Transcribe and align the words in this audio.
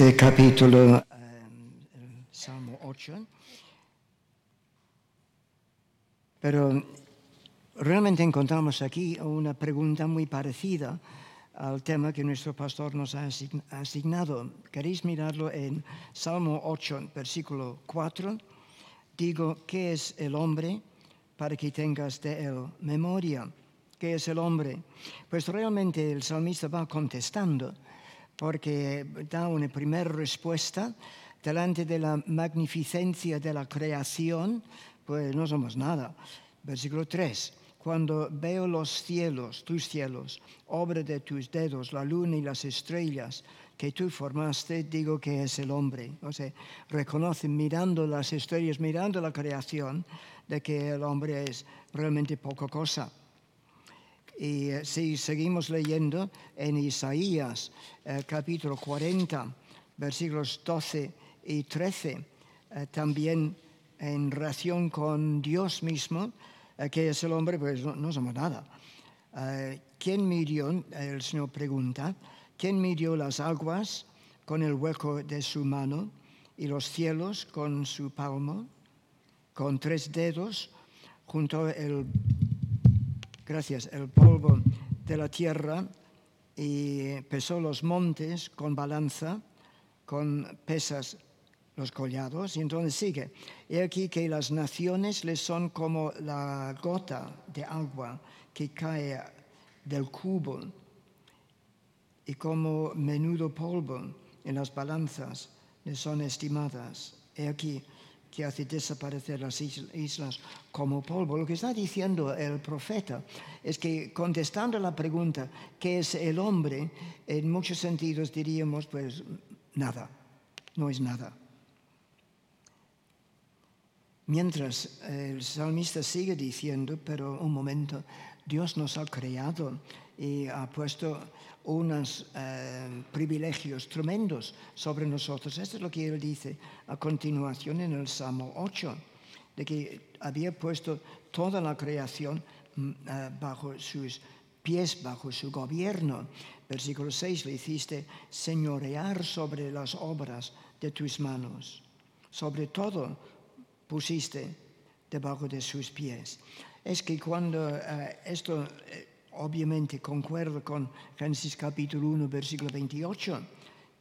este 0.00 0.14
capítulo, 0.14 0.96
eh, 0.96 1.02
Salmo 2.30 2.78
8. 2.84 3.26
Pero 6.38 6.84
realmente 7.74 8.22
encontramos 8.22 8.80
aquí 8.80 9.18
una 9.18 9.54
pregunta 9.54 10.06
muy 10.06 10.26
parecida 10.26 11.00
al 11.54 11.82
tema 11.82 12.12
que 12.12 12.22
nuestro 12.22 12.54
pastor 12.54 12.94
nos 12.94 13.16
ha 13.16 13.26
asignado. 13.72 14.52
¿Queréis 14.70 15.04
mirarlo 15.04 15.50
en 15.50 15.82
Salmo 16.12 16.60
8, 16.62 17.10
versículo 17.12 17.80
4? 17.86 18.38
Digo, 19.16 19.66
¿qué 19.66 19.94
es 19.94 20.14
el 20.16 20.36
hombre 20.36 20.80
para 21.36 21.56
que 21.56 21.72
tengas 21.72 22.20
de 22.20 22.44
él 22.44 22.66
memoria? 22.78 23.50
¿Qué 23.98 24.14
es 24.14 24.28
el 24.28 24.38
hombre? 24.38 24.78
Pues 25.28 25.48
realmente 25.48 26.12
el 26.12 26.22
salmista 26.22 26.68
va 26.68 26.86
contestando 26.86 27.74
porque 28.38 29.04
da 29.28 29.48
una 29.48 29.68
primera 29.68 30.08
respuesta 30.08 30.94
delante 31.42 31.84
de 31.84 31.98
la 31.98 32.22
magnificencia 32.26 33.40
de 33.40 33.52
la 33.52 33.68
creación, 33.68 34.62
pues 35.04 35.34
no 35.34 35.46
somos 35.46 35.76
nada. 35.76 36.14
Versículo 36.62 37.06
3. 37.06 37.52
Cuando 37.78 38.28
veo 38.30 38.66
los 38.66 39.02
cielos, 39.02 39.64
tus 39.64 39.88
cielos, 39.88 40.40
obra 40.68 41.02
de 41.02 41.20
tus 41.20 41.50
dedos, 41.50 41.92
la 41.92 42.04
luna 42.04 42.36
y 42.36 42.42
las 42.42 42.64
estrellas 42.64 43.42
que 43.76 43.92
tú 43.92 44.10
formaste, 44.10 44.84
digo 44.84 45.18
que 45.18 45.42
es 45.42 45.58
el 45.58 45.70
hombre. 45.70 46.12
O 46.22 46.32
sea, 46.32 46.52
reconoce 46.90 47.48
mirando 47.48 48.06
las 48.06 48.32
estrellas, 48.32 48.78
mirando 48.78 49.20
la 49.20 49.32
creación, 49.32 50.04
de 50.46 50.60
que 50.60 50.90
el 50.90 51.02
hombre 51.02 51.44
es 51.44 51.64
realmente 51.92 52.36
poca 52.36 52.66
cosa. 52.68 53.10
Y 54.38 54.70
eh, 54.70 54.84
si 54.84 55.16
seguimos 55.16 55.68
leyendo 55.68 56.30
en 56.56 56.76
Isaías 56.78 57.72
eh, 58.04 58.22
capítulo 58.24 58.76
40, 58.76 59.52
versículos 59.96 60.60
12 60.64 61.10
y 61.42 61.64
13, 61.64 62.24
eh, 62.70 62.86
también 62.88 63.56
en 63.98 64.30
relación 64.30 64.90
con 64.90 65.42
Dios 65.42 65.82
mismo, 65.82 66.30
que 66.92 67.08
es 67.08 67.24
el 67.24 67.32
hombre, 67.32 67.58
pues 67.58 67.82
no, 67.82 68.12
somos 68.12 68.32
nada. 68.32 68.62
¿Quién 69.98 70.28
midió, 70.28 70.84
el 70.92 71.20
Señor 71.20 71.48
pregunta, 71.48 72.14
quién 72.56 72.80
midió 72.80 73.16
las 73.16 73.40
aguas 73.40 74.06
con 74.44 74.62
el 74.62 74.74
hueco 74.74 75.20
de 75.24 75.42
su 75.42 75.64
mano 75.64 76.12
y 76.56 76.68
los 76.68 76.88
cielos 76.88 77.44
con 77.46 77.84
su 77.84 78.12
palmo? 78.12 78.68
Con 79.52 79.80
tres 79.80 80.12
dedos 80.12 80.70
junto 81.26 81.68
el 81.68 82.06
gracias, 83.48 83.88
el 83.92 84.10
polvo 84.10 84.60
de 85.06 85.16
la 85.16 85.30
tierra 85.30 85.88
y 86.54 87.18
pesó 87.22 87.58
los 87.58 87.82
montes 87.82 88.50
con 88.50 88.74
balanza, 88.74 89.40
con 90.04 90.58
pesas 90.66 91.16
los 91.76 91.90
collados, 91.90 92.58
y 92.58 92.60
entonces 92.60 92.94
sigue. 92.94 93.30
He 93.68 93.82
aquí 93.82 94.10
que 94.10 94.28
las 94.28 94.50
naciones 94.50 95.24
les 95.24 95.40
son 95.40 95.70
como 95.70 96.12
la 96.20 96.74
gota 96.82 97.42
de 97.46 97.64
agua 97.64 98.20
que 98.52 98.70
cae 98.70 99.18
del 99.82 100.10
cubo 100.10 100.60
y 102.26 102.34
como 102.34 102.92
menudo 102.94 103.54
polvo 103.54 104.14
en 104.44 104.54
las 104.56 104.74
balanzas 104.74 105.48
les 105.84 105.98
son 105.98 106.20
estimadas. 106.20 107.16
He 107.34 107.48
aquí 107.48 107.82
que 108.30 108.44
hace 108.44 108.64
desaparecer 108.64 109.40
las 109.40 109.60
islas 109.60 110.40
como 110.70 111.02
polvo. 111.02 111.36
Lo 111.36 111.46
que 111.46 111.54
está 111.54 111.72
diciendo 111.72 112.34
el 112.34 112.60
profeta 112.60 113.24
es 113.62 113.78
que 113.78 114.12
contestando 114.12 114.78
la 114.78 114.94
pregunta, 114.94 115.50
¿qué 115.78 116.00
es 116.00 116.14
el 116.14 116.38
hombre? 116.38 116.90
En 117.26 117.50
muchos 117.50 117.78
sentidos 117.78 118.32
diríamos, 118.32 118.86
pues 118.86 119.22
nada, 119.74 120.10
no 120.76 120.90
es 120.90 121.00
nada. 121.00 121.36
Mientras 124.26 125.00
el 125.08 125.42
salmista 125.42 126.02
sigue 126.02 126.36
diciendo, 126.36 126.98
pero 127.02 127.40
un 127.40 127.50
momento, 127.50 128.04
Dios 128.48 128.78
nos 128.78 128.96
ha 128.96 129.04
creado 129.04 129.78
y 130.16 130.48
ha 130.48 130.64
puesto 130.70 131.20
unos 131.64 132.24
eh, 132.34 133.04
privilegios 133.12 133.90
tremendos 133.90 134.54
sobre 134.74 135.04
nosotros. 135.04 135.58
Esto 135.58 135.76
es 135.76 135.82
lo 135.82 135.90
que 135.90 136.08
él 136.08 136.18
dice 136.18 136.56
a 136.86 136.96
continuación 136.96 137.82
en 137.82 137.92
el 137.92 138.08
Salmo 138.08 138.54
8, 138.56 138.96
de 139.54 139.64
que 139.66 140.16
había 140.20 140.50
puesto 140.50 140.98
toda 141.30 141.60
la 141.60 141.76
creación 141.76 142.42
mm, 142.76 142.90
eh, 142.90 143.30
bajo 143.38 143.78
sus 143.78 144.18
pies, 144.62 145.02
bajo 145.02 145.30
su 145.30 145.50
gobierno. 145.50 146.26
Versículo 146.66 147.10
6, 147.10 147.44
le 147.44 147.52
hiciste 147.52 148.06
señorear 148.30 149.22
sobre 149.24 149.70
las 149.70 149.94
obras 149.94 150.54
de 150.80 150.90
tus 150.90 151.20
manos. 151.20 151.82
Sobre 152.30 152.68
todo 152.68 153.14
pusiste 153.86 154.56
debajo 155.10 155.46
de 155.48 155.60
sus 155.60 155.90
pies. 155.90 156.40
Es 156.88 157.02
que 157.02 157.20
cuando 157.20 157.68
eh, 157.68 158.16
esto 158.24 158.64
obviamente 159.32 160.00
concuerdo 160.00 160.64
con 160.64 160.88
Génesis 161.18 161.54
capítulo 161.54 162.08
1, 162.08 162.28
versículo 162.28 162.70
28, 162.72 163.42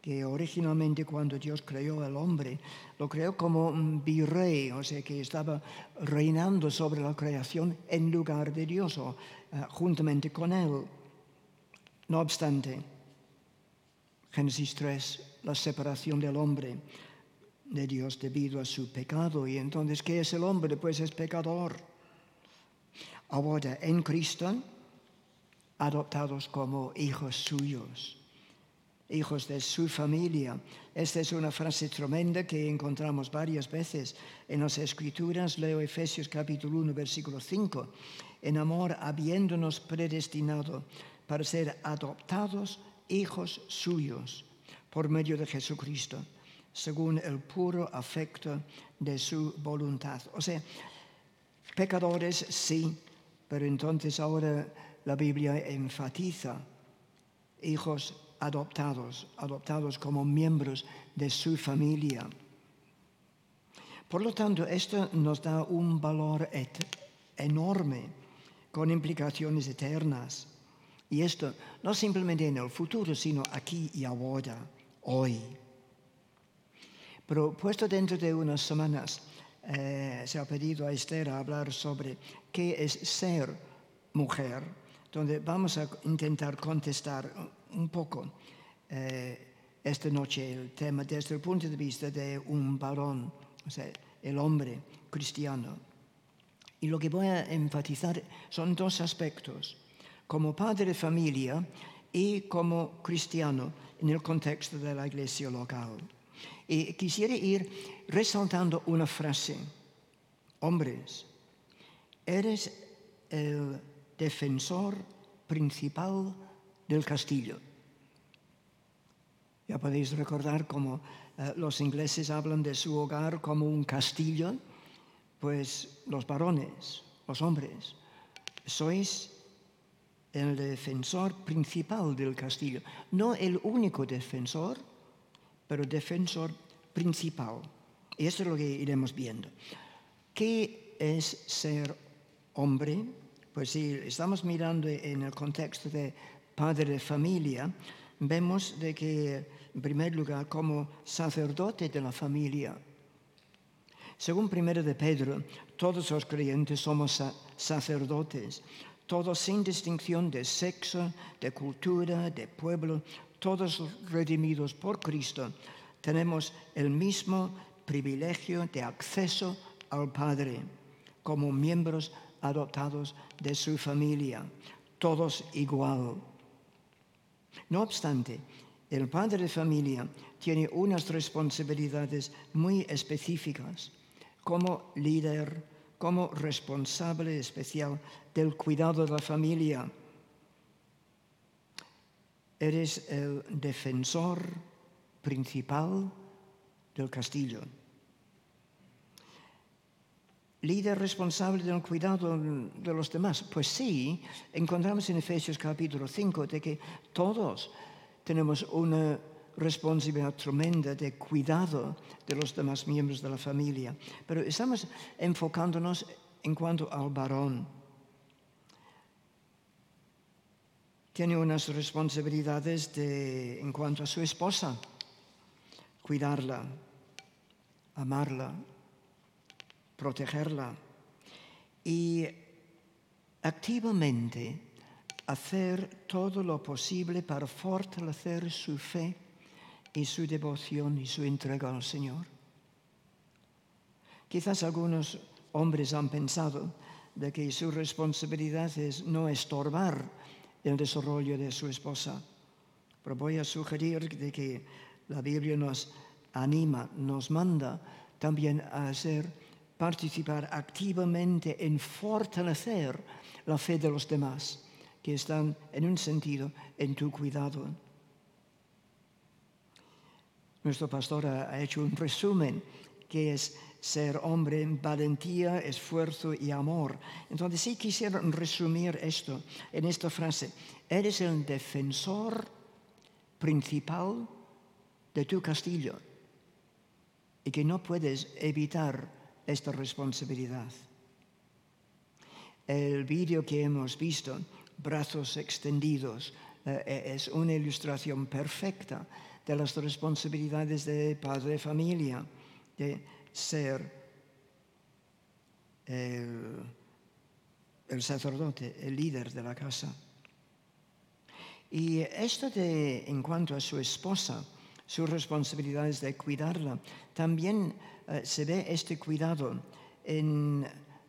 que 0.01 0.23
originalmente 0.23 1.03
cuando 1.03 1.37
Dios 1.37 1.61
creó 1.63 2.01
al 2.01 2.15
hombre, 2.15 2.57
lo 2.97 3.09
creó 3.09 3.35
como 3.35 3.67
un 3.67 4.01
virrey, 4.05 4.71
o 4.71 4.81
sea, 4.85 5.01
que 5.01 5.19
estaba 5.19 5.61
reinando 5.99 6.71
sobre 6.71 7.01
la 7.01 7.13
creación 7.13 7.75
en 7.89 8.09
lugar 8.09 8.53
de 8.53 8.65
Dios 8.65 8.97
o 8.99 9.17
eh, 9.51 9.65
juntamente 9.67 10.31
con 10.31 10.53
él. 10.53 10.85
No 12.07 12.21
obstante, 12.21 12.79
Génesis 14.31 14.73
3, 14.75 15.23
la 15.43 15.55
separación 15.55 16.21
del 16.21 16.37
hombre 16.37 16.77
de 17.65 17.85
Dios 17.85 18.17
debido 18.17 18.61
a 18.61 18.65
su 18.65 18.93
pecado. 18.93 19.45
Y 19.45 19.57
entonces, 19.57 20.01
¿qué 20.01 20.21
es 20.21 20.31
el 20.31 20.45
hombre? 20.45 20.77
Pues 20.77 21.01
es 21.01 21.11
pecador. 21.11 21.86
Ahora, 23.29 23.77
en 23.81 24.01
Cristo, 24.03 24.55
adoptados 25.77 26.47
como 26.47 26.93
hijos 26.95 27.35
suyos, 27.35 28.17
hijos 29.09 29.47
de 29.47 29.59
su 29.59 29.88
familia. 29.89 30.57
Esta 30.95 31.19
es 31.19 31.31
una 31.33 31.51
frase 31.51 31.89
tremenda 31.89 32.47
que 32.47 32.69
encontramos 32.69 33.29
varias 33.29 33.69
veces 33.69 34.15
en 34.47 34.61
las 34.61 34.77
Escrituras. 34.77 35.57
Leo 35.57 35.81
Efesios 35.81 36.29
capítulo 36.29 36.79
1, 36.79 36.93
versículo 36.93 37.39
5. 37.39 37.88
En 38.41 38.57
amor, 38.57 38.95
habiéndonos 38.99 39.79
predestinado 39.79 40.83
para 41.27 41.44
ser 41.44 41.77
adoptados 41.83 42.79
hijos 43.09 43.61
suyos 43.67 44.45
por 44.89 45.09
medio 45.09 45.38
de 45.38 45.45
Jesucristo, 45.45 46.17
según 46.71 47.19
el 47.19 47.39
puro 47.39 47.89
afecto 47.94 48.61
de 48.99 49.19
su 49.19 49.53
voluntad. 49.57 50.21
O 50.33 50.41
sea, 50.41 50.61
pecadores 51.75 52.45
sí, 52.49 52.97
pero 53.47 53.65
entonces 53.65 54.19
ahora 54.19 54.67
la 55.05 55.15
Biblia 55.15 55.57
enfatiza 55.67 56.59
hijos 57.61 58.15
adoptados, 58.39 59.27
adoptados 59.37 59.97
como 59.97 60.23
miembros 60.23 60.85
de 61.15 61.29
su 61.29 61.57
familia. 61.57 62.27
Por 64.07 64.21
lo 64.21 64.33
tanto, 64.33 64.65
esto 64.65 65.09
nos 65.13 65.41
da 65.41 65.63
un 65.63 65.99
valor 65.99 66.49
enorme 67.35 68.03
con 68.71 68.91
implicaciones 68.91 69.67
eternas. 69.67 70.47
Y 71.09 71.21
esto 71.21 71.53
no 71.83 71.93
simplemente 71.93 72.47
en 72.47 72.57
el 72.57 72.69
futuro, 72.69 73.15
sino 73.15 73.43
aquí 73.51 73.89
y 73.93 74.03
ahora, 74.03 74.57
hoy. 75.03 75.39
Pero 77.25 77.51
puesto 77.51 77.88
dentro 77.88 78.17
de 78.17 78.33
unas 78.33 78.61
semanas, 78.61 79.21
eh, 79.67 80.23
se 80.25 80.39
ha 80.39 80.45
pedido 80.45 80.88
a 80.88 80.91
Esther 80.91 81.29
hablar 81.29 81.73
sobre 81.73 82.17
qué 82.57 82.74
es 82.83 82.94
ser 82.94 83.56
mujer 84.13 84.63
donde 85.13 85.38
vamos 85.38 85.77
a 85.77 85.88
intentar 86.06 86.57
contestar 86.57 87.31
un 87.69 87.88
poco 87.89 88.33
eh, 88.89 89.54
esta 89.83 90.09
noche 90.09 90.54
el 90.54 90.71
tema 90.71 91.04
desde 91.04 91.36
el 91.36 91.42
punto 91.42 91.69
de 91.69 91.75
vista 91.77 92.09
de 92.09 92.39
un 92.39 92.80
varón, 92.80 93.31
o 93.63 93.69
sea, 93.69 93.86
el 94.24 94.39
hombre 94.39 94.80
cristiano. 95.12 95.77
Y 96.81 96.88
lo 96.88 96.98
que 96.98 97.09
voy 97.09 97.27
a 97.27 97.45
enfatizar 97.45 98.24
son 98.50 98.74
dos 98.74 99.01
aspectos, 99.01 99.77
como 100.25 100.56
padre 100.56 100.86
de 100.86 100.94
familia 100.95 101.63
y 102.12 102.42
como 102.50 103.03
cristiano 103.03 103.71
en 104.01 104.10
el 104.10 104.24
contexto 104.24 104.80
de 104.80 104.95
la 104.95 105.06
iglesia 105.06 105.51
local. 105.51 106.01
Y 106.68 106.94
quisiera 106.94 107.36
ir 107.36 107.69
resaltando 108.07 108.81
una 108.88 109.06
frase, 109.06 109.56
hombres, 110.62 111.27
eres 112.27 112.71
el 113.31 113.79
defensor 114.18 114.95
principal 115.47 116.35
del 116.88 117.03
castillo. 117.06 117.57
Ya 119.68 119.77
podéis 119.79 120.12
recordar 120.12 120.68
cómo 120.68 121.01
eh, 121.38 121.53
los 121.56 121.79
ingleses 121.81 122.29
hablan 122.29 122.62
de 122.62 122.75
su 122.75 122.95
hogar 122.97 123.39
como 123.41 123.65
un 123.65 123.83
castillo, 123.83 124.56
pues 125.39 126.03
los 126.07 126.27
varones, 126.27 127.03
los 127.27 127.41
hombres, 127.41 127.95
sois 128.65 129.31
el 130.33 130.56
defensor 130.56 131.33
principal 131.45 132.15
del 132.15 132.35
castillo. 132.35 132.81
No 133.12 133.35
el 133.35 133.59
único 133.63 134.06
defensor, 134.06 134.77
pero 135.68 135.85
defensor 135.85 136.51
principal. 136.94 137.62
Y 138.18 138.27
esto 138.27 138.44
es 138.44 138.50
lo 138.50 138.56
que 138.56 138.68
iremos 138.68 139.13
viendo. 139.13 139.50
¿Qué 140.33 140.95
es 141.00 141.44
ser 141.47 142.06
hombre? 142.57 143.06
Pues 143.54 143.71
si 143.71 143.94
estamos 144.06 144.44
mirando 144.44 144.88
en 144.88 145.24
el 145.24 145.31
contexto 145.33 145.89
de 145.89 146.13
padre 146.56 146.94
de 146.94 147.00
familia, 147.00 147.69
vemos 148.19 148.77
de 148.80 148.94
que, 148.94 149.45
en 149.74 149.81
primer 149.81 150.15
lugar, 150.15 150.48
como 150.50 150.89
sacerdote 151.04 151.89
de 151.89 152.01
la 152.01 152.12
familia, 152.12 152.77
según 154.18 154.50
primero 154.50 154.81
de 154.81 154.95
Pedro, 154.95 155.44
todos 155.77 156.09
los 156.09 156.25
creyentes 156.25 156.81
somos 156.81 157.21
sacerdotes, 157.56 158.63
todos 159.06 159.38
sin 159.38 159.63
distinción 159.63 160.31
de 160.31 160.44
sexo, 160.44 161.13
de 161.39 161.51
cultura, 161.51 162.30
de 162.31 162.48
pueblo, 162.48 163.01
todos 163.38 163.81
redimidos 164.10 164.74
por 164.74 165.00
Cristo, 165.00 165.53
tenemos 166.01 166.53
el 166.74 166.89
mismo 166.89 167.53
privilegio 167.86 168.68
de 168.74 168.81
acceso 168.81 169.56
al 169.92 170.12
Padre 170.12 170.62
como 171.27 171.51
miembros 171.51 172.13
adoptados 172.42 173.16
de 173.42 173.56
su 173.56 173.78
familia, 173.78 174.45
todos 174.98 175.44
igual. 175.54 176.16
No 177.69 177.81
obstante, 177.81 178.39
el 178.89 179.10
padre 179.10 179.44
de 179.44 179.50
familia 179.50 180.07
tiene 180.39 180.69
unas 180.72 181.10
responsabilidades 181.10 182.31
muy 182.54 182.86
específicas 182.88 183.92
como 184.44 184.94
líder, 184.95 185.63
como 185.98 186.30
responsable 186.30 187.39
especial 187.39 188.00
del 188.34 188.56
cuidado 188.56 189.06
de 189.06 189.12
la 189.12 189.19
familia. 189.19 189.92
Eres 192.60 193.10
el 193.10 193.44
defensor 193.50 194.39
principal 195.22 196.10
del 196.95 197.10
castillo. 197.10 197.62
Líder 200.62 200.98
responsable 200.98 201.63
del 201.63 201.83
cuidado 201.83 202.36
de 202.36 202.94
los 202.94 203.12
demás. 203.12 203.44
Pues 203.44 203.68
sí, 203.68 204.21
encontramos 204.54 205.07
en 205.09 205.18
Efesios 205.18 205.57
capítulo 205.57 206.07
5 206.07 206.48
de 206.48 206.59
que 206.59 206.80
todos 207.13 207.69
tenemos 208.24 208.63
una 208.71 209.19
responsabilidad 209.57 210.33
tremenda 210.33 210.95
de 210.95 211.13
cuidado 211.13 211.95
de 212.25 212.36
los 212.36 212.56
demás 212.56 212.88
miembros 212.88 213.21
de 213.21 213.30
la 213.30 213.38
familia. 213.38 213.95
Pero 214.25 214.42
estamos 214.42 214.88
enfocándonos 215.19 216.06
en 216.42 216.56
cuanto 216.56 216.92
al 216.92 217.10
varón. 217.10 217.68
Tiene 221.13 221.38
unas 221.38 221.69
responsabilidades 221.69 222.94
de, 222.95 223.62
en 223.62 223.71
cuanto 223.71 224.03
a 224.03 224.07
su 224.07 224.21
esposa, 224.21 224.75
cuidarla, 226.01 226.63
amarla, 227.95 228.53
protegerla 229.97 230.73
y 231.83 232.25
activamente 233.41 234.61
hacer 235.25 236.05
todo 236.07 236.41
lo 236.44 236.63
posible 236.63 237.21
para 237.21 237.47
fortalecer 237.47 238.49
su 238.49 238.77
fe 238.77 239.15
y 239.94 240.05
su 240.05 240.25
devoción 240.25 240.97
y 240.97 241.05
su 241.05 241.23
entrega 241.23 241.75
al 241.75 241.83
Señor. 241.83 242.25
Quizás 244.29 244.63
algunos 244.63 245.19
hombres 245.53 245.94
han 245.94 246.09
pensado 246.09 246.71
de 247.15 247.31
que 247.31 247.51
su 247.51 247.71
responsabilidad 247.71 248.71
es 248.77 249.03
no 249.05 249.27
estorbar 249.27 250.03
el 250.63 250.77
desarrollo 250.77 251.38
de 251.38 251.51
su 251.51 251.67
esposa, 251.67 252.21
pero 253.03 253.15
voy 253.15 253.38
a 253.38 253.43
sugerir 253.43 254.07
de 254.17 254.31
que 254.31 254.65
la 255.07 255.21
Biblia 255.21 255.57
nos 255.57 255.91
anima, 256.33 256.89
nos 256.95 257.31
manda 257.31 257.81
también 258.19 258.61
a 258.71 258.89
hacer 258.89 259.31
participar 259.77 260.50
activamente 260.51 261.65
en 261.65 261.79
fortalecer 261.79 263.00
la 263.45 263.57
fe 263.57 263.77
de 263.77 263.89
los 263.89 264.07
demás 264.07 264.63
que 265.01 265.13
están 265.13 265.56
en 265.71 265.85
un 265.85 265.97
sentido 265.97 266.51
en 266.77 266.95
tu 266.95 267.09
cuidado. 267.12 267.65
Nuestro 270.63 270.89
pastor 270.89 271.27
ha 271.27 271.62
hecho 271.62 271.81
un 271.81 271.95
resumen 271.95 272.62
que 273.07 273.33
es 273.33 273.56
ser 273.79 274.19
hombre 274.24 274.62
en 274.62 274.81
valentía, 274.81 275.59
esfuerzo 275.59 276.33
y 276.33 276.51
amor. 276.51 277.00
Entonces 277.29 277.62
sí 277.62 277.77
quisiera 277.77 278.19
resumir 278.19 279.00
esto 279.01 279.44
en 279.71 279.85
esta 279.85 280.09
frase. 280.09 280.51
Eres 280.89 281.21
el 281.21 281.45
defensor 281.45 282.45
principal 283.39 284.27
de 285.13 285.25
tu 285.25 285.41
castillo 285.41 286.00
y 287.45 287.51
que 287.51 287.63
no 287.63 287.81
puedes 287.81 288.27
evitar 288.35 289.16
esta 289.47 289.71
responsabilidad. 289.71 290.67
El 292.67 293.05
vídeo 293.05 293.45
que 293.45 293.63
hemos 293.63 293.97
visto, 293.97 294.38
Brazos 294.77 295.38
extendidos, 295.38 296.33
eh, 296.65 296.83
eh, 296.85 297.15
es 297.15 297.29
una 297.29 297.53
ilustración 297.53 298.27
perfecta 298.27 299.07
de 299.45 299.55
las 299.55 299.75
responsabilidades 299.77 300.83
de 300.83 301.15
padre 301.15 301.57
familia, 301.57 302.23
de 302.77 303.01
ser 303.31 303.89
el, 305.85 306.59
el 307.88 308.03
sacerdote, 308.03 308.75
el 308.81 308.95
líder 308.95 309.31
de 309.31 309.43
la 309.43 309.55
casa. 309.55 309.88
Y 311.71 312.01
esto 312.01 312.50
de, 312.50 313.05
en 313.07 313.23
cuanto 313.23 313.55
a 313.55 313.61
su 313.61 313.79
esposa, 313.79 314.43
sus 314.88 315.10
responsabilidades 315.10 316.01
de 316.01 316.16
cuidarla, 316.16 316.80
también 317.13 317.75
eh, 318.07 318.22
se 318.24 318.45
ve 318.45 318.66
este 318.68 318.98
cuidado 318.98 319.62
en 320.06 320.66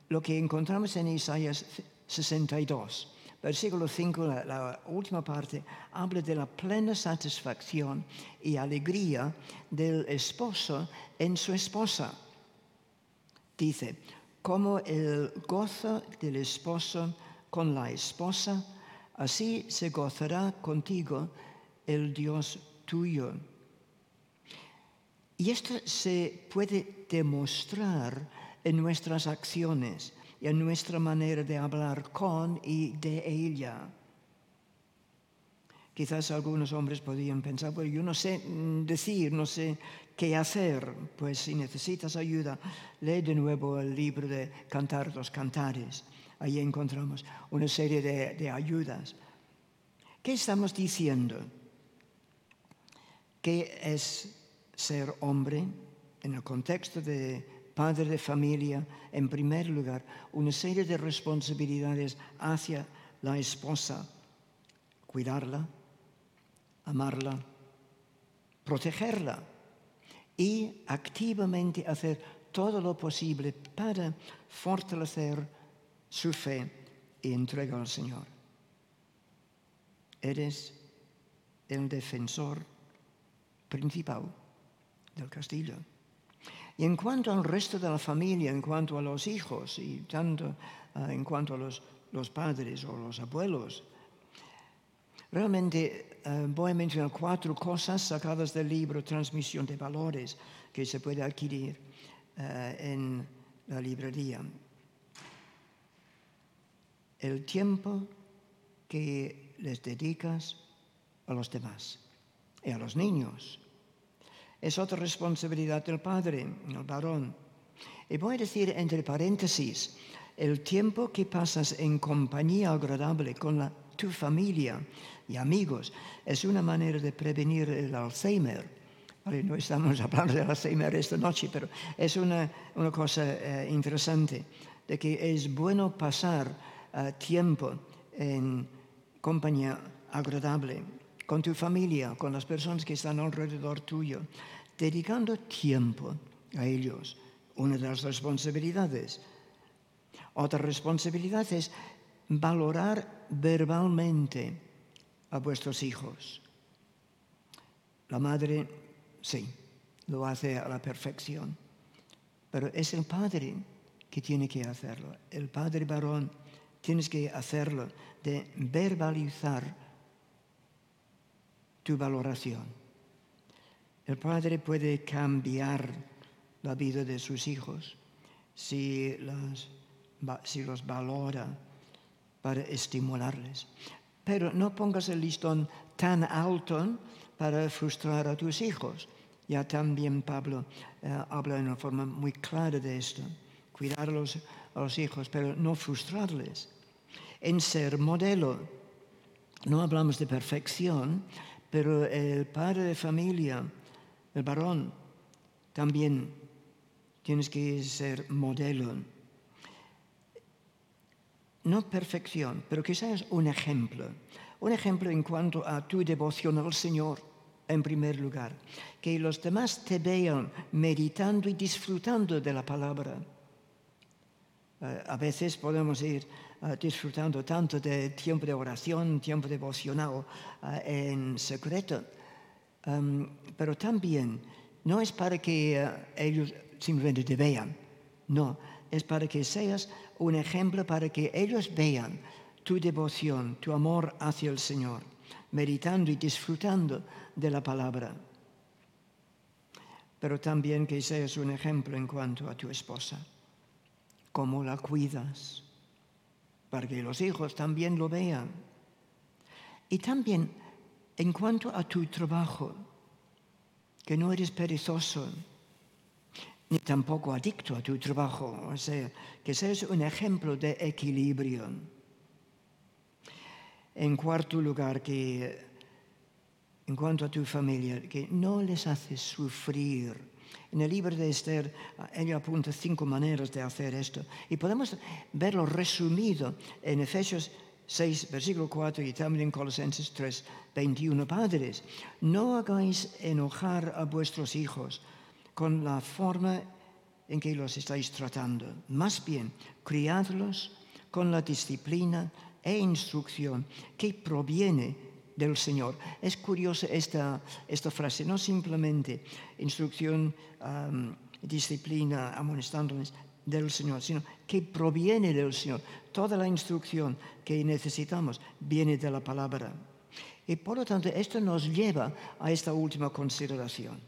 lo 0.09 0.21
que 0.21 0.37
encontramos 0.37 0.97
en 0.97 1.09
Isaías 1.09 1.65
62. 2.07 3.15
Versículo 3.41 3.87
5, 3.87 4.27
la, 4.27 4.45
la, 4.45 4.81
última 4.87 5.23
parte, 5.23 5.63
habla 5.93 6.21
de 6.21 6.35
la 6.35 6.45
plena 6.45 6.93
satisfacción 6.93 8.05
y 8.43 8.57
alegría 8.57 9.33
del 9.71 10.05
esposo 10.09 10.89
en 11.17 11.37
su 11.37 11.53
esposa. 11.53 12.13
Dice, 13.57 13.97
como 14.43 14.81
el 14.81 15.33
gozo 15.47 16.03
del 16.21 16.37
esposo 16.37 17.15
con 17.49 17.75
la 17.75 17.91
esposa, 17.91 18.65
así 19.15 19.67
se 19.69 19.91
gozará 19.91 20.53
contigo 20.61 21.29
el 21.87 22.13
Dios 22.13 22.59
tuyo. 22.85 23.35
Y 25.39 25.51
esto 25.53 25.75
se 25.85 26.49
puede 26.53 27.07
demostrar 27.09 28.29
en 28.65 28.77
nuestras 28.77 29.29
acciones 29.29 30.13
y 30.41 30.49
en 30.49 30.59
nuestra 30.59 30.99
manera 30.99 31.45
de 31.45 31.57
hablar 31.57 32.11
con 32.11 32.61
y 32.65 32.91
de 32.99 33.23
ella. 33.25 33.89
Quizás 35.95 36.33
algunos 36.33 36.73
hombres 36.73 37.01
podrían 37.01 37.41
pensar, 37.41 37.73
bueno, 37.73 37.91
yo 37.91 38.03
no 38.03 38.15
sé 38.15 38.39
mm, 38.39 38.85
decir, 38.85 39.33
no 39.33 39.47
sé 39.47 39.79
qué 40.17 40.35
hacer. 40.35 40.93
Pues 41.17 41.39
si 41.39 41.55
necesitas 41.55 42.17
ayuda, 42.17 42.59
lee 43.01 43.23
de 43.23 43.35
nuevo 43.35 43.79
el 43.79 43.95
libro 43.95 44.27
de 44.27 44.51
Cantar 44.69 45.15
los 45.15 45.31
Cantares. 45.31 46.05
Ahí 46.41 46.59
encontramos 46.59 47.25
una 47.51 47.69
serie 47.69 48.03
de, 48.03 48.35
de 48.35 48.51
ayudas. 48.51 49.15
¿Qué 50.21 50.33
estamos 50.33 50.75
diciendo? 50.75 51.37
¿Qué 53.41 53.79
es 53.83 54.38
ser 54.79 55.13
hombre 55.21 55.67
en 56.23 56.35
el 56.35 56.43
contexto 56.45 57.03
de 57.03 57.43
padre 57.75 58.05
de 58.05 58.19
familia, 58.19 58.87
en 59.11 59.29
primer 59.29 59.67
lugar, 59.67 60.07
una 60.33 60.53
serie 60.53 60.85
de 60.85 60.97
responsabilidades 60.97 62.17
hacia 62.39 62.87
la 63.23 63.37
esposa, 63.37 64.07
cuidarla, 65.05 65.67
amarla, 66.85 67.35
protegerla 68.63 69.43
y 70.37 70.83
activamente 70.87 71.85
hacer 71.85 72.23
todo 72.53 72.81
lo 72.81 72.97
posible 72.97 73.53
para 73.53 74.15
fortalecer 74.49 75.43
su 76.09 76.33
fe 76.33 76.71
y 77.21 77.33
entrega 77.33 77.81
al 77.81 77.89
Señor. 77.89 78.27
Eres 80.23 80.73
el 81.69 81.89
defensor 81.89 82.65
principal 83.69 84.23
del 85.19 85.29
castillo. 85.29 85.75
Y 86.79 86.85
en 86.85 86.97
cuanto 86.97 87.33
al 87.33 87.43
resto 87.43 87.79
de 87.79 87.91
la 87.91 87.99
familia, 87.99 88.51
en 88.51 88.63
cuanto 88.63 88.97
a 88.97 89.03
los 89.03 89.27
hijos 89.27 89.79
y 89.79 90.07
tanto 90.09 90.55
uh, 90.95 91.11
en 91.11 91.25
cuanto 91.25 91.55
a 91.55 91.59
los, 91.59 91.83
los, 92.13 92.31
padres 92.31 92.85
o 92.85 92.97
los 92.97 93.19
abuelos, 93.19 93.83
realmente 95.33 96.21
uh, 96.25 96.47
voy 96.47 96.71
a 96.71 96.75
mencionar 96.75 97.11
cuatro 97.11 97.55
cosas 97.55 98.01
sacadas 98.03 98.55
del 98.55 98.69
libro 98.69 99.03
Transmisión 99.03 99.67
de 99.67 99.77
Valores 99.77 100.39
que 100.73 100.87
se 100.87 101.01
puede 101.01 101.23
adquirir 101.23 101.77
uh, 102.39 102.43
en 102.79 103.27
la 103.67 103.81
librería. 103.81 104.41
El 107.19 107.45
tiempo 107.45 108.07
que 108.87 109.55
les 109.59 109.83
dedicas 109.83 110.57
a 111.27 111.35
los 111.35 111.51
demás 111.51 111.99
y 112.65 112.71
a 112.71 112.79
los 112.79 112.97
niños. 112.97 113.59
Es 114.61 114.79
otra 114.79 114.99
responsabilidad 114.99 115.85
del 115.85 116.01
padre, 116.01 116.47
el 116.69 116.83
varón. 116.83 117.35
Y 118.09 118.17
voy 118.17 118.35
a 118.35 118.39
decir 118.39 118.73
entre 118.77 119.03
paréntesis, 119.03 119.97
el 120.37 120.61
tiempo 120.61 121.13
que 121.13 121.27
pasas 121.27 121.79
en 121.79 121.99
compañía 121.99 122.73
agradable 122.73 123.35
con 123.35 123.71
tu 123.97 124.11
familia 124.11 124.81
y 125.29 125.37
amigos 125.37 125.93
es 126.25 126.45
una 126.45 126.63
manera 126.63 126.99
de 126.99 127.13
prevenir 127.13 127.69
el 127.69 127.95
Alzheimer. 127.95 128.65
no 129.27 129.55
estamos 129.55 130.01
hablando 130.05 130.35
del 130.35 130.49
Alzheimer 130.49 130.95
esta 130.95 131.17
noche, 131.17 131.51
pero 131.53 131.69
es 131.97 132.17
una, 132.17 132.51
una 132.77 132.91
cosa 132.91 133.23
eh, 133.25 133.69
interesante 133.71 134.45
de 134.87 134.99
que 134.99 135.35
es 135.35 135.53
bueno 135.55 135.93
pasar 135.93 136.49
uh, 136.95 137.13
tiempo 137.19 137.75
en 138.17 138.67
compañía 139.21 139.79
agradable 140.13 140.83
con 141.29 141.43
tu 141.43 141.53
familia, 141.53 142.15
con 142.17 142.33
las 142.33 142.47
personas 142.47 142.87
que 142.87 142.95
están 142.95 143.21
alrededor 143.21 143.83
tuyo, 143.83 144.23
dedicando 144.79 145.37
tiempo 145.37 146.17
a 146.57 146.65
ellos. 146.65 147.19
Una 147.57 147.77
de 147.77 147.87
las 147.87 148.01
responsabilidades. 148.01 149.21
Otra 150.33 150.59
responsabilidad 150.59 151.45
es 151.53 151.71
valorar 152.31 153.27
verbalmente 153.29 154.57
a 155.29 155.39
vuestros 155.39 155.83
hijos. 155.83 156.41
La 158.09 158.19
madre, 158.19 158.67
sí, 159.21 159.47
lo 160.07 160.25
hace 160.25 160.59
a 160.59 160.67
la 160.67 160.81
perfección, 160.81 161.55
pero 162.51 162.69
es 162.69 162.95
el 162.95 163.05
padre 163.05 163.55
que 164.09 164.23
tiene 164.23 164.49
que 164.49 164.63
hacerlo. 164.63 165.15
El 165.31 165.51
padre 165.51 165.85
varón 165.85 166.33
tienes 166.81 167.11
que 167.11 167.29
hacerlo, 167.29 167.87
de 168.25 168.51
verbalizar 168.57 169.88
tu 171.89 171.97
valoración. 171.97 172.67
El 174.05 174.19
padre 174.19 174.59
puede 174.59 175.05
cambiar 175.05 175.89
la 176.61 176.75
vida 176.75 177.03
de 177.03 177.19
sus 177.19 177.49
hijos 177.49 177.97
si 178.55 179.17
los, 179.17 179.71
si 180.45 180.65
los 180.65 180.85
valora 180.85 181.49
para 182.43 182.61
estimularles. 182.61 183.67
Pero 184.23 184.53
no 184.53 184.75
pongas 184.75 185.09
el 185.09 185.23
listón 185.23 185.67
tan 185.97 186.25
alto 186.25 186.99
para 187.39 187.71
frustrar 187.71 188.29
a 188.29 188.37
tus 188.37 188.61
hijos. 188.61 189.09
Ya 189.49 189.67
también 189.67 190.21
Pablo 190.21 190.67
eh, 191.01 191.09
habla 191.31 191.55
de 191.55 191.63
una 191.63 191.77
forma 191.77 192.05
muy 192.05 192.33
clara 192.33 192.79
de 192.79 192.99
esto 192.99 193.23
cuidar 193.73 194.11
a 194.11 194.13
los, 194.13 194.99
hijos, 194.99 195.31
pero 195.31 195.55
no 195.57 195.75
frustrarles. 195.75 196.69
En 197.41 197.61
ser 197.61 197.97
modelo, 197.97 198.59
no 199.65 199.81
hablamos 199.81 200.19
de 200.19 200.27
perfección, 200.27 201.23
pero 201.71 202.05
el 202.07 202.47
padre 202.47 202.83
de 202.83 202.95
familia, 202.95 203.65
el 204.35 204.43
varón, 204.43 204.93
también 205.73 206.33
tienes 207.23 207.51
que 207.51 207.83
ser 207.83 208.31
modelo. 208.31 208.95
No 211.65 211.83
perfección, 211.83 212.65
pero 212.69 212.83
quizás 212.83 213.25
un 213.31 213.47
ejemplo. 213.47 214.09
Un 214.61 214.73
ejemplo 214.73 215.11
en 215.11 215.23
cuanto 215.23 215.67
a 215.67 215.87
tu 215.87 216.03
devoción 216.03 216.59
al 216.59 216.73
Señor, 216.73 217.21
en 217.69 217.83
primer 217.83 218.19
lugar. 218.19 218.53
Que 219.01 219.19
los 219.19 219.41
demás 219.43 219.85
te 219.85 219.99
vean 219.99 220.51
meditando 220.73 221.49
y 221.49 221.55
disfrutando 221.55 222.41
de 222.41 222.53
la 222.53 222.65
palabra 222.65 223.19
eh, 224.81 225.03
a 225.07 225.17
veces 225.17 225.57
podemos 225.57 226.03
ir 226.03 226.27
eh, 226.63 226.77
disfrutando 226.81 227.45
tanto 227.45 227.79
de 227.79 228.11
tiempo 228.11 228.47
de 228.47 228.55
oración, 228.55 229.21
tiempo 229.21 229.47
devocional 229.47 230.25
eh, 230.63 231.13
en 231.13 231.39
secreto, 231.39 232.03
em, 232.85 233.29
pero 233.57 233.77
también 233.77 234.41
no 234.85 235.01
es 235.01 235.13
para 235.13 235.39
que 235.39 235.79
ellos 236.17 236.53
simplemente 236.79 237.23
te 237.23 237.37
vean, 237.37 237.77
no, 238.29 238.59
es 238.91 239.05
para 239.05 239.27
que 239.27 239.45
seas 239.45 239.89
un 240.19 240.35
ejemplo 240.35 240.85
para 240.85 241.09
que 241.09 241.31
ellos 241.35 241.71
vean 241.75 242.19
tu 242.65 242.81
devoción, 242.81 243.57
tu 243.61 243.73
amor 243.73 244.15
hacia 244.19 244.51
el 244.51 244.59
Señor, 244.59 245.03
meditando 245.53 246.11
y 246.11 246.17
disfrutando 246.17 247.05
de 247.35 247.51
la 247.51 247.63
palabra. 247.63 248.15
Pero 250.19 250.41
también 250.41 250.87
que 250.87 251.01
seas 251.01 251.37
un 251.37 251.51
ejemplo 251.51 251.97
en 251.97 252.07
cuanto 252.07 252.51
a 252.51 252.57
tu 252.57 252.69
esposa 252.69 253.19
cómo 254.33 254.63
la 254.63 254.77
cuidas, 254.77 255.63
para 256.71 256.87
que 256.87 257.03
los 257.03 257.21
hijos 257.21 257.55
también 257.55 257.99
lo 257.99 258.09
vean. 258.09 258.49
Y 259.89 259.99
también 259.99 260.51
en 261.17 261.33
cuanto 261.33 261.75
a 261.75 261.83
tu 261.83 262.07
trabajo, 262.07 262.75
que 264.05 264.17
no 264.17 264.33
eres 264.33 264.51
perezoso, 264.51 265.29
ni 266.71 266.79
tampoco 266.79 267.33
adicto 267.33 267.75
a 267.75 267.83
tu 267.83 267.99
trabajo, 267.99 268.69
o 268.71 268.77
sea, 268.77 269.11
que 269.43 269.55
seas 269.55 269.83
un 269.85 270.03
ejemplo 270.03 270.57
de 270.57 270.77
equilibrio. 270.81 271.69
En 273.95 274.17
cuarto 274.17 274.61
lugar, 274.61 275.03
que 275.03 275.67
en 276.87 276.97
cuanto 276.97 277.25
a 277.25 277.31
tu 277.31 277.45
familia, 277.45 278.01
que 278.09 278.29
no 278.31 278.63
les 278.63 278.87
haces 278.87 279.21
sufrir 279.21 280.17
en 280.73 280.81
el 280.81 280.91
libro 280.91 281.17
de 281.17 281.31
Esther, 281.31 281.75
ella 282.13 282.37
apunta 282.37 282.73
cinco 282.73 283.07
maneras 283.07 283.51
de 283.53 283.63
hacer 283.63 283.95
esto. 283.95 284.25
Y 284.49 284.57
podemos 284.57 284.97
verlo 285.33 285.65
resumido 285.65 286.55
en 286.83 287.01
Efesios 287.01 287.51
6, 287.87 288.31
versículo 288.31 288.69
4 288.69 289.03
y 289.03 289.13
también 289.15 289.45
en 289.45 289.51
Colosenses 289.51 290.13
3, 290.13 290.45
21. 290.75 291.27
Padres, 291.27 291.83
no 292.21 292.59
hagáis 292.59 293.15
enojar 293.21 293.95
a 293.97 294.05
vuestros 294.05 294.55
hijos 294.57 295.01
con 295.55 295.83
la 295.83 296.01
forma 296.01 296.61
en 297.29 297.41
que 297.41 297.55
los 297.55 297.77
estáis 297.77 298.13
tratando. 298.13 298.67
Más 298.89 299.25
bien, 299.25 299.53
criadlos 299.85 300.73
con 301.11 301.31
la 301.31 301.41
disciplina 301.41 302.31
e 302.63 302.77
instrucción 302.77 303.65
que 303.97 304.13
proviene 304.13 305.08
del 305.39 305.57
Señor. 305.57 305.95
Es 306.21 306.37
curiosa 306.37 306.89
esta, 306.91 307.41
esta 307.69 307.91
frase, 307.95 308.25
no 308.25 308.37
simplemente 308.37 309.23
instrucción, 309.59 310.35
disciplina, 311.41 312.35
amonestándoles 312.35 313.15
del 313.47 313.71
Señor, 313.71 314.03
sino 314.03 314.23
que 314.47 314.61
proviene 314.63 315.33
del 315.33 315.55
Señor. 315.55 315.81
Toda 316.11 316.37
la 316.37 316.49
instrucción 316.49 317.17
que 317.45 317.63
necesitamos 317.63 318.41
viene 318.59 318.99
de 318.99 319.11
la 319.11 319.21
palabra. 319.21 319.73
Y 320.45 320.57
por 320.57 320.79
lo 320.79 320.85
tanto, 320.85 321.09
esto 321.09 321.41
nos 321.41 321.71
lleva 321.71 322.13
a 322.41 322.51
esta 322.51 322.73
última 322.73 323.11
consideración. 323.11 324.01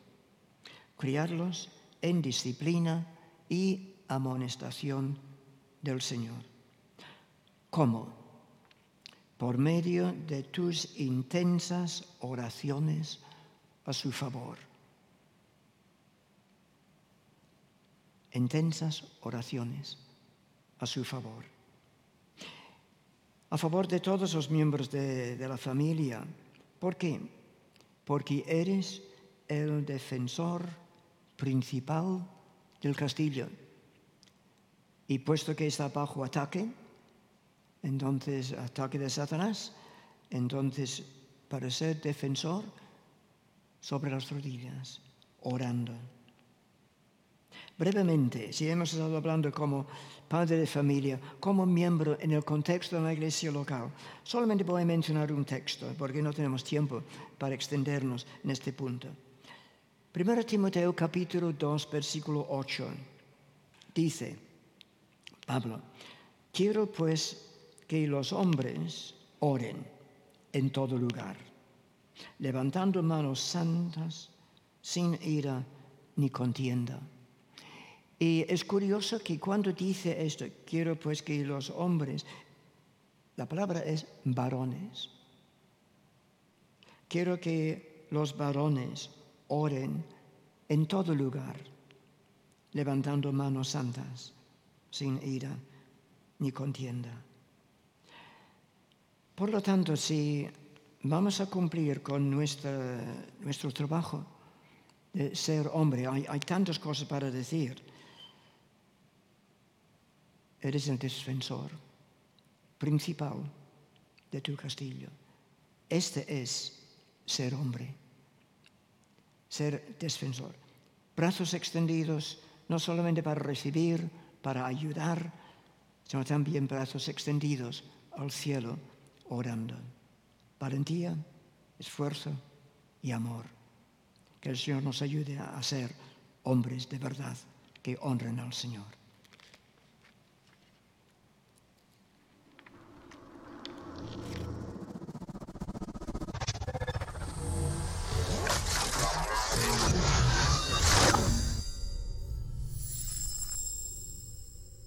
Criarlos 0.98 1.70
en 2.02 2.20
disciplina 2.20 3.06
y 3.48 3.94
amonestación 4.08 5.16
del 5.80 6.02
Señor. 6.02 6.42
¿Cómo? 7.70 8.19
Por 9.40 9.56
medio 9.56 10.12
de 10.28 10.42
tus 10.42 11.00
intensas 11.00 12.04
oraciones 12.20 13.20
a 13.86 13.92
su 13.94 14.12
favor. 14.12 14.58
Intensas 18.32 19.02
oraciones 19.22 19.96
a 20.78 20.84
su 20.84 21.04
favor. 21.04 21.42
A 23.48 23.56
favor 23.56 23.88
de 23.88 24.00
todos 24.00 24.34
los 24.34 24.50
miembros 24.50 24.90
de, 24.90 25.38
la 25.48 25.56
familia. 25.56 26.22
¿Por 26.78 26.96
qué? 26.96 27.18
Porque 28.04 28.44
eres 28.46 29.00
el 29.48 29.86
defensor 29.86 30.68
principal 31.38 32.28
del 32.82 32.94
castillo. 32.94 33.48
Y 35.08 35.18
puesto 35.20 35.56
que 35.56 35.66
está 35.66 35.88
bajo 35.88 36.22
ataque, 36.22 36.68
entonces 37.82 38.52
ataque 38.52 38.98
de 38.98 39.10
Satanás, 39.10 39.72
entonces 40.30 41.04
para 41.48 41.70
ser 41.70 42.00
defensor 42.00 42.64
sobre 43.80 44.10
las 44.10 44.30
rodillas, 44.30 45.00
orando. 45.42 45.92
Brevemente, 47.76 48.52
si 48.52 48.68
hemos 48.68 48.92
estado 48.92 49.16
hablando 49.16 49.50
como 49.50 49.86
padre 50.28 50.58
de 50.58 50.66
familia, 50.66 51.18
como 51.40 51.64
miembro 51.64 52.18
en 52.20 52.32
el 52.32 52.44
contexto 52.44 52.96
de 52.96 53.02
la 53.02 53.12
iglesia 53.14 53.50
local, 53.50 53.90
solamente 54.22 54.64
voy 54.64 54.82
a 54.82 54.84
mencionar 54.84 55.32
un 55.32 55.44
texto 55.44 55.92
porque 55.96 56.20
no 56.22 56.32
tenemos 56.32 56.62
tiempo 56.62 57.02
para 57.38 57.54
extendernos 57.54 58.26
en 58.44 58.50
este 58.50 58.72
punto. 58.72 59.08
Primero 60.12 60.44
Timoteo 60.44 60.94
capítulo 60.94 61.52
2, 61.52 61.90
versículo 61.90 62.46
8, 62.50 62.86
dice 63.94 64.36
Pablo, 65.46 65.80
quiero 66.52 66.86
pues 66.86 67.49
que 67.90 68.06
los 68.06 68.32
hombres 68.32 69.16
oren 69.40 69.84
en 70.52 70.70
todo 70.70 70.96
lugar, 70.96 71.36
levantando 72.38 73.02
manos 73.02 73.40
santas, 73.40 74.30
sin 74.80 75.18
ira 75.20 75.66
ni 76.14 76.30
contienda. 76.30 77.00
Y 78.16 78.46
es 78.46 78.64
curioso 78.64 79.18
que 79.18 79.40
cuando 79.40 79.72
dice 79.72 80.24
esto, 80.24 80.46
quiero 80.64 80.94
pues 80.94 81.20
que 81.20 81.44
los 81.44 81.70
hombres 81.70 82.24
La 83.34 83.46
palabra 83.46 83.80
es 83.80 84.06
varones. 84.22 85.10
Quiero 87.08 87.40
que 87.40 88.06
los 88.10 88.36
varones 88.36 89.10
oren 89.48 90.04
en 90.68 90.86
todo 90.86 91.12
lugar, 91.12 91.56
levantando 92.70 93.32
manos 93.32 93.70
santas, 93.70 94.32
sin 94.90 95.18
ira 95.24 95.58
ni 96.38 96.52
contienda. 96.52 97.24
Por 99.40 99.48
lo 99.48 99.62
tanto, 99.62 99.96
si 99.96 100.46
vamos 101.04 101.40
a 101.40 101.46
cumplir 101.48 102.02
con 102.02 102.28
nuestro 102.28 103.72
trabajo 103.72 104.22
de 105.14 105.34
ser 105.34 105.66
hombre, 105.72 106.06
hay, 106.06 106.26
hay 106.28 106.40
tantas 106.40 106.78
cosas 106.78 107.08
para 107.08 107.30
decir. 107.30 107.80
Eres 110.60 110.88
el 110.88 110.98
defensor 110.98 111.70
principal 112.76 113.40
de 114.30 114.42
tu 114.42 114.54
castillo. 114.56 115.08
Este 115.88 116.20
es 116.28 116.76
ser 117.24 117.54
hombre, 117.54 117.94
ser 119.48 119.96
defensor. 119.98 120.54
Brazos 121.16 121.54
extendidos, 121.54 122.42
no 122.68 122.78
solamente 122.78 123.22
para 123.22 123.40
recibir, 123.40 124.06
para 124.42 124.66
ayudar, 124.66 125.32
sino 126.04 126.26
también 126.26 126.68
brazos 126.68 127.08
extendidos 127.08 127.84
al 128.12 128.30
cielo 128.30 128.76
orando. 129.30 129.76
Valentía, 130.58 131.16
esfuerzo 131.78 132.30
y 133.02 133.12
amor. 133.12 133.46
Que 134.40 134.50
el 134.50 134.58
Señor 134.58 134.82
nos 134.82 135.02
ayude 135.02 135.38
a 135.38 135.62
ser 135.62 135.94
hombres 136.42 136.88
de 136.88 136.98
verdad 136.98 137.36
que 137.82 137.98
honren 138.00 138.40
al 138.40 138.52
Señor. 138.52 138.99